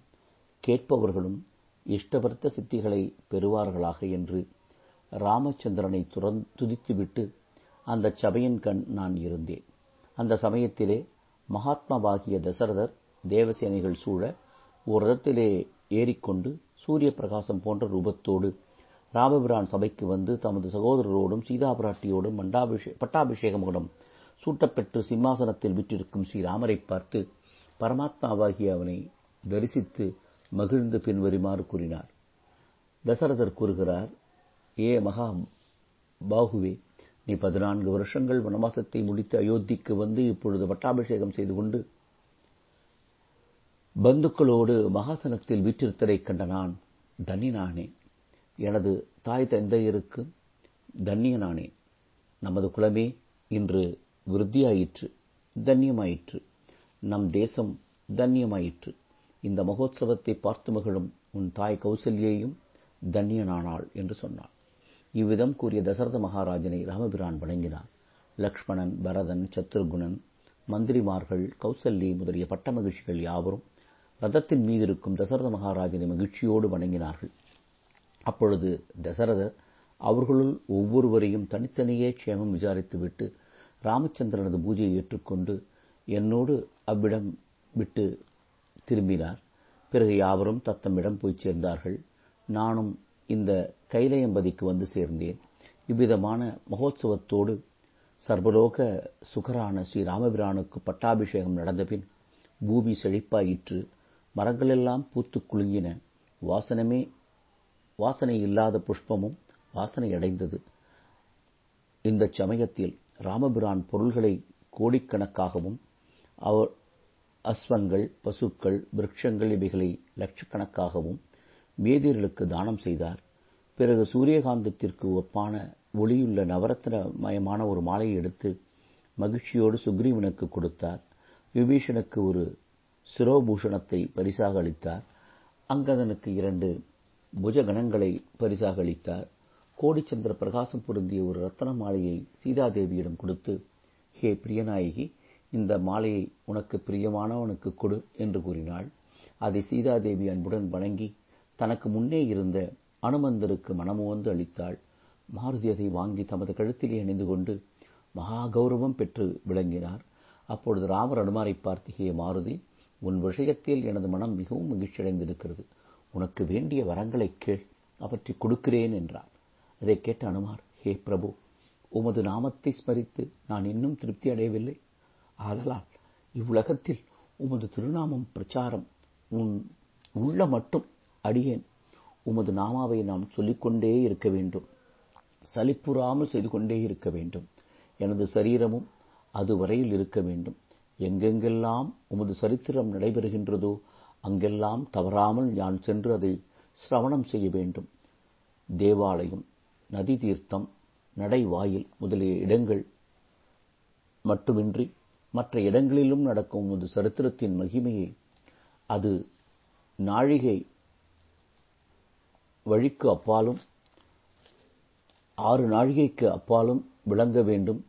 கேட்பவர்களும் 0.65 1.39
இஷ்டவர்த்த 1.87 2.51
சித்திகளை 2.57 3.01
பெறுவார்களாக 3.31 3.99
என்று 4.11 4.39
ராமச்சந்திரனை 5.13 6.01
துறந் 6.15 6.41
துதித்துவிட்டு 6.59 7.25
அந்த 7.87 8.11
சபையின் 8.11 8.59
கண் 8.61 8.83
நான் 8.89 9.17
இருந்தேன். 9.17 9.65
அந்த 10.19 10.37
சமயத்திலே 10.37 11.09
மகாத்மாவாகிய 11.49 12.37
தசரதர் 12.41 12.93
தேவசேனைகள் 13.29 13.95
சூழ 13.95 14.23
ஒரு 14.87 15.03
ரதத்திலே 15.07 15.49
ஏறிக்கொண்டு 15.89 16.51
சூரிய 16.75 17.11
பிரகாசம் 17.15 17.61
போன்ற 17.61 17.87
ரூபத்தோடு 17.87 18.49
ராமபிரான் 19.15 19.67
சபைக்கு 19.67 20.07
வந்து 20.07 20.33
தமது 20.39 20.69
சகோதரரோடும் 20.69 21.45
சீதா 21.49 21.71
பிராட்டியோடும் 21.73 22.39
மண்டாபிஷே 22.41 22.93
பட்டாபிஷேகமுடன் 23.01 23.89
சூட்டப்பெற்று 24.43 25.01
சிம்மாசனத்தில் 25.01 25.77
விற்றிருக்கும் 25.77 26.27
ஸ்ரீராமரை 26.31 26.77
பார்த்து 26.87 27.19
பரமாத்மாவாகிய 27.81 28.73
அவனை 28.73 28.97
தரிசித்து 29.45 30.05
மகிழ்ந்து 30.53 30.99
பின்வருமாறு 31.01 31.67
கூறினார். 31.67 32.09
தசரதர் 33.05 33.55
கூறுகிறார் 33.55 34.11
ஏ 34.79 35.01
மகா 35.01 35.27
பாகுவே 36.21 36.73
நீ 37.25 37.35
பதினான்கு 37.35 37.91
வருஷங்கள் 37.91 38.41
வனவாசத்தை 38.43 39.01
முடித்து 39.05 39.35
அயோத்திக்கு 39.39 39.93
வந்து 39.97 40.23
இப்பொழுது 40.27 40.67
பட்டாபிஷேகம் 40.67 41.33
செய்து 41.33 41.55
கொண்டு 41.55 41.79
பந்துக்களோடு 43.97 44.75
மகாசனத்தில் 44.91 45.65
வீற்றிருத்தலைக் 45.67 46.27
கண்ட 46.29 46.45
நான் 46.45 46.73
தன்னினானேன் 47.19 47.93
எனது 48.59 48.91
தாய் 49.23 49.51
தந்தையருக்கு 49.53 50.23
தன்னியனானேன் 51.07 51.75
நமது 52.43 52.69
குலமே 52.77 53.07
இன்று 53.51 53.83
விருத்தியாயிற்று 54.27 55.07
தன்யமாயிற்று 55.57 56.39
நம் 57.03 57.27
தேசம் 57.31 57.73
தன்யமாயிற்று 58.09 58.91
இந்த 59.43 59.61
மகோத்சவத்தை 59.65 60.35
பார்த்து 60.41 60.73
மகிழும் 60.73 61.09
உன் 61.31 61.49
தாய் 61.53 61.81
கௌசல்யையும் 61.83 62.55
தன்யனானாள் 63.03 63.87
என்று 63.93 64.15
சொன்னாள். 64.15 64.53
இவ்விதம் 65.15 65.55
கூறிய 65.57 65.81
தசரத 65.83 66.19
மகாராஜனை 66.19 66.81
ராமபிரான் 66.91 67.39
வணங்கினார் 67.43 67.91
லக்ஷ்மணன் 68.39 68.95
பரதன் 69.05 69.45
சத்ருகுணன் 69.55 70.17
மந்திரிமார்கள் 70.69 71.45
கௌசல்லி 71.63 72.09
முதலிய 72.21 72.45
பட்ட 72.53 72.73
மகிழ்ச்சிகள் 72.73 73.21
யாவரும் 73.29 73.65
ரதத்தின் 74.21 74.65
மீதிருக்கும் 74.69 75.19
தசரத 75.21 75.49
மகாராஜனை 75.57 76.07
மகிழ்ச்சியோடு 76.13 76.69
வணங்கினார்கள். 76.75 77.33
அப்பொழுது 78.25 78.71
தசரதர் 79.03 79.55
அவர்களுள் 80.01 80.53
ஒவ்வொருவரையும் 80.79 81.47
தனித்தனியே 81.47 82.09
க்ஷேமம் 82.21 82.55
விசாரித்துவிட்டு 82.57 83.27
ராமச்சந்திரனது 83.85 84.59
பூஜையை 84.67 84.93
ஏற்றுக்கொண்டு 84.95 85.55
என்னோடு 86.09 86.55
அவ்விடம் 86.85 87.29
விட்டு 87.75 88.05
திரும்பினார். 88.85 89.41
பிறகு 89.93 90.15
யாவரும் 90.17 90.63
தத்தம்மிடம் 90.65 91.21
போய் 91.21 91.43
சேர்ந்தார்கள். 91.43 91.97
நானும் 92.49 92.91
இந்த 93.35 93.53
கைலையம்பதிக்கு 93.93 94.65
வந்து 94.65 94.87
சேர்ந்தேன். 94.95 95.39
இவ்விதமான 95.87 96.41
மகோத்சவத்தோடு 96.73 97.55
சர்வலோக 98.29 98.87
சுகரான 99.31 99.85
ஸ்ரீராமபிரானுக்கு 99.91 100.79
பட்டாபிஷேகம் 100.85 101.59
நடந்தபின் 101.61 102.05
பூமி 102.67 102.93
செழிப்பாயிற்று. 103.03 103.79
மரங்களெல்லாம் 104.37 105.05
பூத்து 105.13 105.41
குலுங்கின. 105.53 105.89
வாசனமே 106.43 107.01
வாசனை 107.97 108.41
இல்லாத 108.41 108.83
புஷ்பமும் 108.89 109.37
வாசனையடைந்தது. 109.75 110.59
இந்த 112.03 112.25
சமயத்தில் 112.33 112.99
ராமபிரான் 113.17 113.87
பொருள்களை 113.91 114.47
கோடிக்கணக்காகவும் 114.79 115.77
அவர் 116.35 116.71
அஸ்வங்கள் 117.45 118.05
பசுக்கள் 118.23 118.89
விருட்சங்கள் 118.97 119.51
இவைகளை 119.51 119.89
லட்சக்கணக்காகவும் 120.19 121.19
மேதியர்களுக்கு 121.79 122.47
தானம் 122.47 122.79
செய்தார். 122.79 123.21
பிறகு 123.75 124.03
சூரியகாந்தத்திற்கு 124.13 125.07
ஒப்பான 125.21 125.55
ஒளியுள்ள 125.99 126.45
நவரத்ன 126.53 126.95
மயமான 127.23 127.69
ஒரு 127.69 127.81
மாலையை 127.81 128.17
எடுத்து 128.17 128.61
மகிழ்ச்சியோடு 129.15 129.79
சுக்ரீவனுக்கு 129.85 130.49
கொடுத்தார். 130.49 131.03
விபீஷனுக்கு 131.55 132.19
ஒரு 132.31 132.59
சிரோபூஷணத்தை 133.09 134.01
பரிசாக 134.15 134.59
அளித்தார். 134.59 135.05
அங்கதனுக்கு 135.71 136.27
இரண்டு 136.27 136.69
புஜகணங்களை 137.43 138.11
பரிசாக 138.37 138.83
அளித்தார் 138.83 139.27
கோடிச்சந்திர 139.79 140.33
பிரகாசம் 140.33 140.83
பொருந்திய 140.87 141.25
ஒரு 141.25 141.39
ரத்தன 141.47 141.71
மாலையை 141.75 142.17
சீதாதேவியிடம் 142.43 143.17
கொடுத்து 143.17 143.53
ஹே 144.17 144.31
பிரியநாயகி 144.33 145.05
இந்த 145.53 145.73
மாலையை 145.79 146.23
உனக்கு 146.45 146.77
பிரியமானவனுக்கு 146.87 147.71
கொடு 147.75 147.99
என்று 148.17 148.43
கூறினாள். 148.43 148.87
அதை 149.39 149.61
சீதாதேவி 149.63 150.29
அன்புடன் 150.29 150.69
வணங்கி 150.69 151.09
தனக்கு 151.59 151.89
முன்னே 151.89 152.27
இருந்த 152.27 152.59
அனுமந்தருக்கு 153.03 153.73
மனமுவந்து 153.75 154.29
அளித்தாள். 154.35 154.79
மாருதி 155.29 155.69
அதை 155.73 155.89
வாங்கி 155.89 156.25
தமது 156.25 156.53
கழுத்திலே 156.53 156.99
அணிந்து 157.01 157.27
கொண்டு 157.27 157.55
மகா 158.13 158.41
கௌரவம் 158.47 158.99
பெற்று 159.01 159.41
விளங்கினார். 159.45 160.03
அப்பொழுது 160.47 160.87
ராமர் 160.87 161.23
அனுமாரை 161.25 161.55
பார்த்து 161.61 161.93
ஹே 161.93 162.11
மாருதி 162.11 162.55
உன் 163.03 163.21
விஷயத்தில் 163.21 163.83
எனது 163.85 164.09
மனம் 164.09 164.35
மிகவும் 164.35 164.71
மகிழ்ச்சியடைந்திருக்கிறது. 164.73 165.65
உனக்கு 166.15 166.43
வேண்டிய 166.53 166.81
வரங்களை 166.91 167.29
கேள் 167.45 167.63
அவற்றை 168.01 168.35
கொடுக்கிறேன் 168.43 168.95
என்றார் 169.01 169.31
அதை 169.81 169.97
கேட்ட 170.01 170.23
அனுமார் 170.31 170.63
ஹே 170.83 170.93
பிரபு 171.07 171.29
உமது 171.99 172.21
நாமத்தை 172.29 172.71
ஸ்மரித்து 172.79 173.23
நான் 173.51 173.65
இன்னும் 173.73 173.99
திருப்தி 174.01 174.29
அடையவில்லை. 174.31 174.75
ஆதலால் 175.39 175.87
இவ்வுலகத்தில் 176.35 177.03
உமது 177.37 177.67
திருநாமம் 177.75 178.27
பிரச்சாரம் 178.37 178.87
உன் 179.31 179.53
உள்ள 180.23 180.47
மட்டும் 180.55 180.87
அடியேன். 181.25 181.65
உமது 182.31 182.53
நாமாவை 182.53 182.99
நாம் 183.11 183.25
சொல்லிக்கொண்டே 183.35 183.93
இருக்க 184.07 184.29
வேண்டும் 184.37 184.67
சலிப்புறாமல் 185.55 186.31
செய்து 186.33 186.49
கொண்டே 186.49 186.77
இருக்க 186.87 187.09
வேண்டும். 187.17 187.47
எனது 188.01 188.25
சரீரமும் 188.35 188.87
அது 189.35 189.53
வரையில் 189.61 189.93
இருக்க 189.97 190.19
வேண்டும். 190.29 190.59
எங்கெங்கெல்லாம் 190.99 191.89
உமது 192.13 192.35
சரித்திரம் 192.43 192.93
நடைபெறுகின்றதோ 192.95 193.73
அங்கெல்லாம் 194.27 194.83
தவறாமல் 194.91 195.49
நான் 195.61 195.79
சென்று 195.87 196.11
அதை 196.13 196.33
சிரவணம் 196.79 197.27
செய்ய 197.33 197.47
வேண்டும். 197.51 197.89
தேவாலயம் 198.69 199.45
நதி 199.91 200.15
தீர்த்தம் 200.17 200.67
நடைவாயில் 201.17 201.87
முதலிய 201.99 202.35
இடங்கள் 202.45 202.83
மட்டுமின்றி 204.25 204.87
மற்ற 205.35 205.61
இடங்களிலும் 205.61 206.25
நடக்கும் 206.29 206.69
ஒரு 206.71 206.87
சரித்திரத்தின் 206.95 207.55
மகிமையை. 207.61 208.09
அது 208.91 209.13
நாழிகை 209.99 210.57
வழிக்கு 212.67 213.07
அப்பாலும் 213.11 213.61
ஆறு 215.39 215.65
நாழிகைக்கு 215.69 216.27
அப்பாலும் 216.29 216.83
விளங்க 217.05 217.39
வேண்டும். 217.43 217.81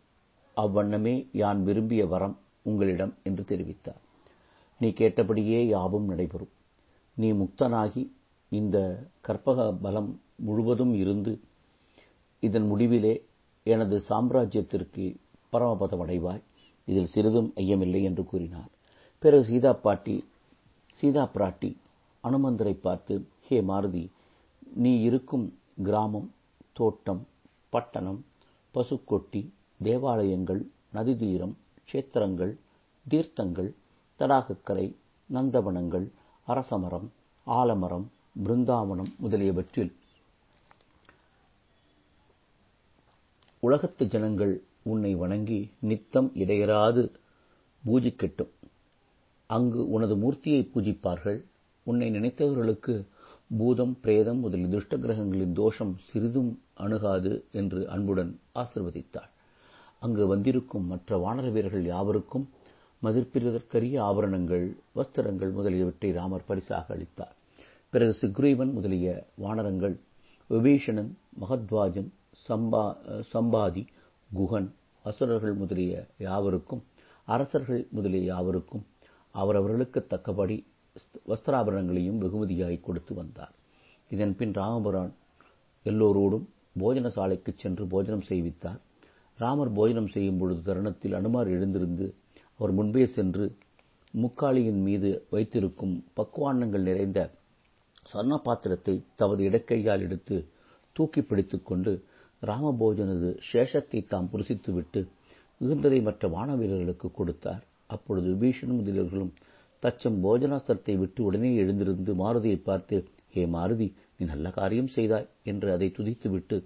அவ்வண்ணமே 0.58 1.16
யான் 1.42 1.62
விரும்பிய 1.64 2.04
வரம் 2.14 2.36
உங்களிடம் 2.64 3.14
என்று 3.24 3.44
தெரிவித்தார். 3.52 4.02
நீ 4.82 4.88
கேட்டபடியே 4.92 5.60
யாவும் 5.68 6.10
நடைபெறும். 6.12 6.54
நீ 7.18 7.28
முக்தனாகி 7.32 8.04
இந்த 8.52 8.78
கற்பக 9.28 9.68
பலம் 9.84 10.12
முழுவதும் 10.48 10.94
இருந்து 10.94 11.34
இதன் 12.44 12.68
முடிவிலே 12.72 13.14
எனது 13.66 13.98
சாம்ராஜ்யத்திற்கு 14.10 15.06
பரமபதம் 15.54 16.04
அடைவாய் 16.06 16.44
இதில் 16.88 17.12
சிறிதும் 17.14 17.50
ஐயமில்லை 17.56 18.02
என்று 18.04 18.24
கூறினார். 18.24 18.72
பிறகு 19.24 19.46
சீதா 19.46 19.72
பாட்டி 19.86 20.16
சீதா 21.00 21.24
பிராட்டி 21.34 21.70
அனுமந்தரை 22.24 22.74
பார்த்து 22.86 23.14
ஹே 23.48 23.58
மாருதி 23.62 24.04
நீ 24.76 24.92
இருக்கும் 25.02 25.46
கிராமம் 25.84 26.30
தோட்டம் 26.74 27.24
பட்டணம் 27.74 28.22
பசுக்கொட்டி 28.76 29.42
தேவாலயங்கள் 29.84 30.62
நதிதீரம் 30.92 31.56
க்ஷேத்திரங்கள் 31.90 32.54
தீர்த்தங்கள் 33.06 33.70
தடாகக்கரை 34.20 34.96
நந்தவனங்கள் 35.34 36.06
அரசமரம் 36.48 37.08
ஆலமரம் 37.48 38.06
பிருந்தாவனம் 38.44 39.12
முதலியவற்றில் 39.18 39.92
உலகத்து 43.60 44.08
ஜனங்கள் 44.08 44.64
உன்னை 44.84 45.16
வணங்கி 45.16 45.72
நித்தம் 45.80 46.32
இடையராது 46.34 47.12
பூஜிக்கட்டும். 47.84 48.52
அங்கு 49.50 49.90
உனது 49.90 50.16
மூர்த்தியை 50.16 50.62
பூஜிப்பார்கள். 50.74 51.40
உன்னை 51.84 52.10
நினைத்தவர்களுக்கு 52.10 53.06
பூதம் 53.58 53.98
பிரேதம் 54.02 54.40
முதலிய 54.40 54.68
துஷ்ட 54.68 54.98
கிரகங்களின் 54.98 55.54
தோஷம் 55.54 55.98
சிறிதும் 56.00 56.60
அணுகாது 56.74 57.46
என்று 57.52 57.90
அன்புடன் 57.90 58.40
ஆசிர்வதித்தாள். 58.56 59.32
அங்கு 60.00 60.28
வந்திருக்கும் 60.28 60.86
மற்ற 60.86 61.18
வானர 61.18 61.52
வீரர்கள் 61.52 61.86
யாவருக்கும் 61.86 62.50
மதிப்பிற்கரிய 63.06 63.96
ஆபரணங்கள் 64.10 64.66
வஸ்திரங்கள் 64.98 65.52
முதலியவற்றை 65.58 66.10
ராமர் 66.18 66.48
பரிசாக 66.48 66.94
அளித்தார். 66.96 67.34
பிறகு 67.94 68.14
சுக்ரீவன் 68.22 68.72
முதலிய 68.78 69.08
வானரங்கள் 69.44 69.96
விபீஷணன் 70.50 71.12
மகத்வாஜன் 71.42 72.10
சம்பா 72.48 72.86
சம்பாதி 73.34 73.84
குகன் 74.30 74.70
அசுரர்கள் 75.06 75.56
முதலிய 75.62 75.94
யாவருக்கும் 76.28 76.82
அரசர்கள் 77.28 77.84
முதலிய 77.98 78.24
யாவருக்கும் 78.32 78.84
அவரவர்களுக்கு 79.36 80.00
தக்கபடி 80.14 80.58
வஸ்திராபரணங்களையும் 81.30 82.20
வெகுமதியாய் 82.24 82.86
கொடுத்து 82.88 83.14
வந்தார். 83.14 83.54
இதன் 84.12 84.36
பின் 84.40 84.54
ராமபுரான் 84.60 85.14
எல்லோரோடும் 85.86 86.46
போஜன 86.82 87.08
சாலைக்கு 87.08 87.52
சென்று 87.64 87.84
போஜனம் 87.94 88.28
செய்வித்தார். 88.30 88.80
ராமர் 89.40 89.72
போஜனம் 89.78 90.14
செய்யும் 90.14 90.38
பொழுது 90.38 90.62
தருணத்தில் 90.62 91.18
அனுமார் 91.20 91.50
எழுந்திருந்து 91.56 92.06
அவர் 92.60 92.74
முன்பே 92.80 93.06
சென்று 93.16 93.46
முக்காளியின் 94.14 94.82
மீது 94.88 95.10
வைத்திருக்கும் 95.34 95.96
பக்குவாண்ணங்கள் 96.20 96.88
நிறைந்த 96.90 97.20
சொர்ண 98.06 98.34
பாத்திரத்தை 98.48 98.96
தமது 99.20 99.42
இடக்கையால் 99.50 100.04
எடுத்து 100.08 100.36
தூக்கி 100.96 101.22
பிடித்துக் 101.22 101.66
கொண்டு 101.66 101.92
ராமபோஜனது 102.42 103.30
சேஷத்தை 103.52 104.00
தாம் 104.08 104.30
புசித்துவிட்டு 104.34 105.02
மிகுந்ததை 105.62 106.00
மற்ற 106.02 106.28
வானவீரர்களுக்கு 106.28 107.08
கொடுத்தார். 107.12 107.62
அப்பொழுது 107.88 108.28
விபீஷணும் 108.34 108.80
முதலியவர்களும் 108.80 109.34
தச்சம் 109.84 110.18
போஜனாஸ்திரத்தை 110.24 110.96
விட்டு 110.98 111.20
உடனே 111.24 111.52
எழுந்திருந்து 111.56 112.12
மாருதியை 112.22 112.60
பார்த்து 112.70 112.96
ஹே 113.34 113.44
மாருதி 113.56 113.88
நீ 114.18 114.26
நல்ல 114.26 114.50
காரியம் 114.50 114.92
செய்தாய் 114.96 115.28
என்று 115.52 115.68
அதை 115.76 115.88
துதித்துவிட்டு 115.98 116.58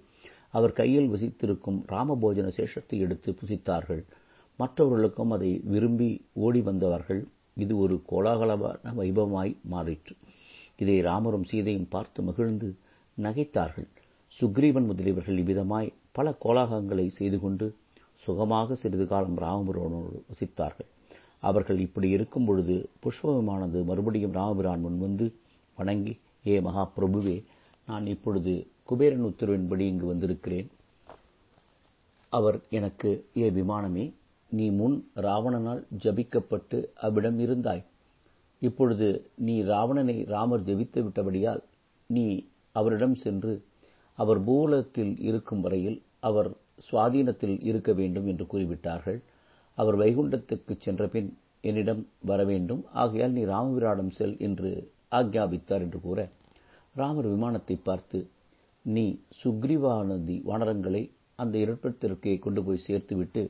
அவர் 0.50 0.72
கையில் 0.72 1.10
வசித்திருக்கும் 1.12 1.78
ராமபோஜன 1.94 2.48
சேஷத்தை 2.58 2.98
எடுத்து 3.06 3.30
புசித்தார்கள். 3.40 4.02
மற்றவர்களுக்கும் 4.60 5.32
அதை 5.36 5.50
விரும்பி 5.72 6.10
ஓடி 6.44 6.60
வந்தவர்கள் 6.68 7.22
இது 7.64 7.74
ஒரு 7.84 7.94
கோலாகலமான 8.10 8.92
வைபவமாய் 8.98 9.52
மாறிற்று. 9.72 10.14
இதை 10.82 10.96
ராமரும் 11.08 11.48
சீதையும் 11.50 11.90
பார்த்து 11.94 12.20
மகிழ்ந்து 12.28 12.68
நகைத்தார்கள். 13.18 13.88
சுக்ரீவன் 14.32 14.88
முதலியவர்கள் 14.90 15.40
இவ்விதமாய் 15.42 15.88
பல 16.16 16.34
கோலாகங்களை 16.44 17.06
செய்து 17.18 17.38
கொண்டு 17.44 17.66
சுகமாக 18.24 18.76
சிறிது 18.82 19.06
காலம் 19.10 19.38
ராமபுரானோடு 19.44 20.18
வசித்தார்கள். 20.30 20.88
அவர்கள் 21.48 21.78
இப்படி 21.84 22.08
இருக்கும் 22.16 22.46
பொழுது 22.48 22.74
புஷ்பமானது 23.04 23.78
மறுபடியும் 23.90 24.36
ராமபிரான் 24.38 24.84
முன்வந்து 24.86 25.26
வணங்கி 25.78 26.14
ஏ 26.46 26.54
மகா 26.66 26.84
பிரபுவே 26.96 27.36
நான் 27.88 28.06
இப்பொழுது 28.14 28.52
குபேரன் 28.88 29.26
உத்தரவின்படி 29.28 29.84
இங்கு 29.92 30.06
வந்திருக்கிறேன். 30.12 30.68
அவர் 32.32 32.58
எனக்கு 32.78 33.10
ஏ 33.42 33.46
விமானமே 33.58 34.04
நீ 34.50 34.70
முன் 34.70 34.96
ராவணனால் 35.16 35.86
ஜபிக்கப்பட்டு 36.04 36.78
அவ்விடம் 36.94 37.38
இருந்தாய். 37.38 37.82
இப்பொழுது 38.62 39.08
நீ 39.36 39.62
ராவணனை 39.62 40.16
ராமர் 40.24 40.62
ஜெபித்து 40.62 41.00
விட்டபடியால் 41.02 41.62
நீ 42.10 42.24
அவரிடம் 42.72 43.14
சென்று 43.14 43.52
அவர் 44.18 44.40
பூலத்தில் 44.44 45.14
இருக்கும் 45.18 45.60
வரையில் 45.60 45.98
அவர் 46.20 46.48
சுவாதீனத்தில் 46.90 47.56
இருக்க 47.62 47.92
வேண்டும் 47.92 48.26
என்று 48.26 48.46
கூறிவிட்டார்கள். 48.46 49.18
அவர் 49.78 49.96
வைகுண்டத்துக்குச் 49.96 50.80
சென்றபின் 50.80 51.30
என்னிடம் 51.60 52.02
வரவேண்டும் 52.20 52.82
ஆகையால் 52.92 53.30
நீ 53.30 53.42
ராமபிராடம் 53.44 54.10
செல் 54.10 54.36
என்று 54.38 54.70
ஆக்ஞாபித்தார் 55.12 55.80
என்று 55.80 56.00
கூற 56.00 56.20
ராமர் 56.94 57.26
விமானத்தை 57.26 57.76
பார்த்து 57.82 58.18
நீ 58.84 59.04
சுக்ரீவானதி 59.40 60.36
வானரங்களை 60.44 61.02
அந்த 61.34 61.58
இடத்திற்கே 61.58 62.38
கொண்டு 62.38 62.60
போய் 62.64 62.84
சேர்த்துவிட்டு 62.86 63.42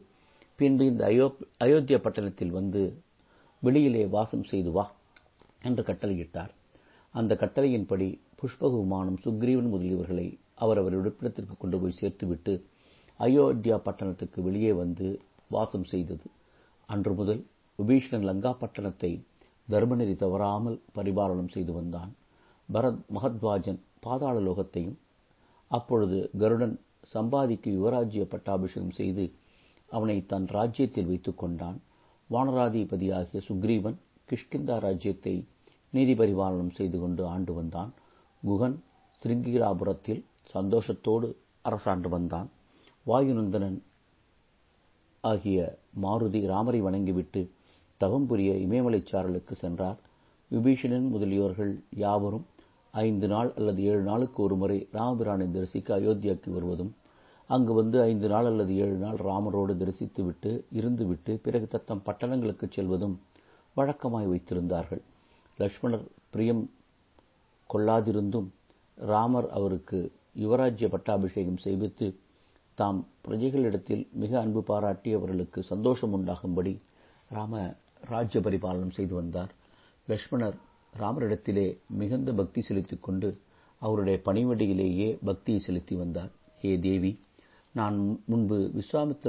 பின்பு 0.61 0.85
இந்த 0.91 1.03
அயோ 1.11 1.27
அயோத்தியா 1.65 1.99
பட்டணத்தில் 2.07 2.57
வந்து 2.57 2.81
வெளியிலே 3.63 4.03
வாசம் 4.15 4.49
செய்து 4.51 4.71
வா 4.73 4.85
என்று 5.69 5.83
கட்டளையிட்டார். 5.83 6.53
அந்த 7.15 7.33
கட்டளையின்படி 7.43 8.09
புஷ்பகுமானும் 8.41 9.19
சுக்ரீவன் 9.25 9.71
முதலியவர்களை 9.75 10.27
அவரவர் 10.65 10.97
இருப்பிடத்திற்கு 11.01 11.55
கொண்டு 11.59 11.79
போய் 11.81 11.99
சேர்த்துவிட்டு 12.01 12.53
அயோத்தியா 13.21 13.77
பட்டணத்துக்கு 13.87 14.39
வெளியே 14.49 14.73
வந்து 14.83 15.07
வாசம் 15.49 15.87
செய்தது. 15.93 16.27
அன்று 16.89 17.13
முதல் 17.15 17.43
விபீஷணன் 17.79 18.29
லங்கா 18.31 18.53
பட்டணத்தை 18.63 19.13
தர்மநெறி 19.69 20.15
தவறாமல் 20.17 20.79
பரிபாலனம் 20.97 21.53
செய்து 21.57 21.73
வந்தான். 21.73 22.13
பரத் 22.69 23.03
மகத்வாஜன் 23.17 23.81
பாதாள 24.05 24.37
லோகத்தையும் 24.49 24.99
அப்பொழுது 25.71 26.19
கருடன் 26.43 26.77
சம்பாதிக்கு 27.15 27.71
யுவராஜ்ய 27.79 28.25
பட்டாபிஷேகம் 28.33 28.97
செய்து 28.99 29.25
அவனை 29.91 30.27
தன் 30.27 30.47
ராஜ்யத்தில் 30.47 31.07
வைத்துக் 31.07 31.39
கொண்டான். 31.39 31.79
வானராதிபதியாகிய 32.31 33.41
சுக்ரீவன் 33.49 33.99
கிஷ்கிந்தா 34.29 34.79
ராஜ்யத்தை 34.79 35.35
நீதி 35.91 36.15
பரிபாலனம் 36.15 36.71
செய்து 36.71 36.99
கொண்டு 37.01 37.27
ஆண்டு 37.27 37.53
வந்தான். 37.55 37.93
குகன் 38.43 38.77
சிருங்கிராபுரத்தில் 39.23 40.23
சந்தோஷத்தோடு 40.55 41.29
அரசாண்டு 41.65 42.09
வந்தான். 42.09 42.49
வாயுநந்தனன் 43.07 43.79
ஆகிய 45.25 45.79
மாருதி 46.03 46.47
ராமரை 46.47 46.81
வணங்கிவிட்டு 46.83 47.51
தவம் 48.01 48.27
புரிய 48.27 48.51
இமயமலைச் 48.67 49.11
சாரலுக்கு 49.13 49.53
சென்றார். 49.53 49.99
விபீஷணன் 50.51 51.09
முதலியோர்கள் 51.15 51.73
யாவரும் 51.97 52.47
ஐந்து 52.95 53.29
நாள் 53.29 53.51
அல்லது 53.57 53.81
ஏழு 53.83 54.03
நாளுக்கு 54.03 54.43
ஒருமுறை 54.43 54.89
ராமபிரானை 54.93 55.47
தரிசிக்க 55.51 55.99
அயோத்தியாவுக்கு 55.99 56.51
வருவதும் 56.51 56.93
அங்கு 57.55 57.73
வந்து 57.73 57.99
ஐந்து 58.03 58.29
நாள் 58.29 58.45
அல்லது 58.45 58.73
ஏழு 58.77 58.97
நாள் 58.97 59.19
ராமரோடு 59.29 59.75
தரிசித்துவிட்டு 59.83 60.51
இருந்துவிட்டு 60.75 61.33
பிறகு 61.43 61.67
தத்தம் 61.69 62.03
பட்டணங்களுக்கு 62.07 62.67
செல்வதும் 62.77 63.17
வழக்கமாய் 63.77 64.31
வைத்திருந்தார்கள். 64.33 65.03
லக்ஷ்மணர் 65.59 66.05
பிரியம் 66.31 66.63
கொள்ளாதிருந்தும் 67.71 68.49
ராமர் 68.97 69.49
அவருக்கு 69.51 69.99
யுவராஜ்ய 70.39 70.89
பட்டாபிஷேகம் 70.89 71.63
செய்வித்து 71.65 72.07
தாம் 72.79 73.01
பிரஜைகளிடத்தில் 73.29 74.05
மிக 74.13 74.33
அன்பு 74.41 74.63
பாராட்டி 74.63 75.13
அவர்களுக்கு 75.13 75.63
சந்தோஷம் 75.63 76.13
உண்டாகும்படி 76.13 76.75
ராம 77.29 77.55
ராஜ்ய 78.09 78.41
பரிபாலனம் 78.41 78.97
செய்து 78.99 79.15
வந்தார். 79.15 79.53
லக்ஷ்மணர் 80.09 80.57
ராமரிடத்திலே 80.99 81.67
மிகுந்த 82.01 82.33
பக்தி 82.33 82.61
செலுத்திக் 82.61 83.03
கொண்டு 83.03 83.29
அவருடைய 83.83 84.17
பணிவடியிலேயே 84.25 85.09
பக்தியை 85.25 85.61
செலுத்தி 85.61 85.97
வந்தார். 85.97 86.31
ஏ 86.65 86.73
தேவி 86.79 87.13
நான் 87.73 87.97
முன்பு 88.27 88.57
விஸ்வாமித்திர 88.75 89.29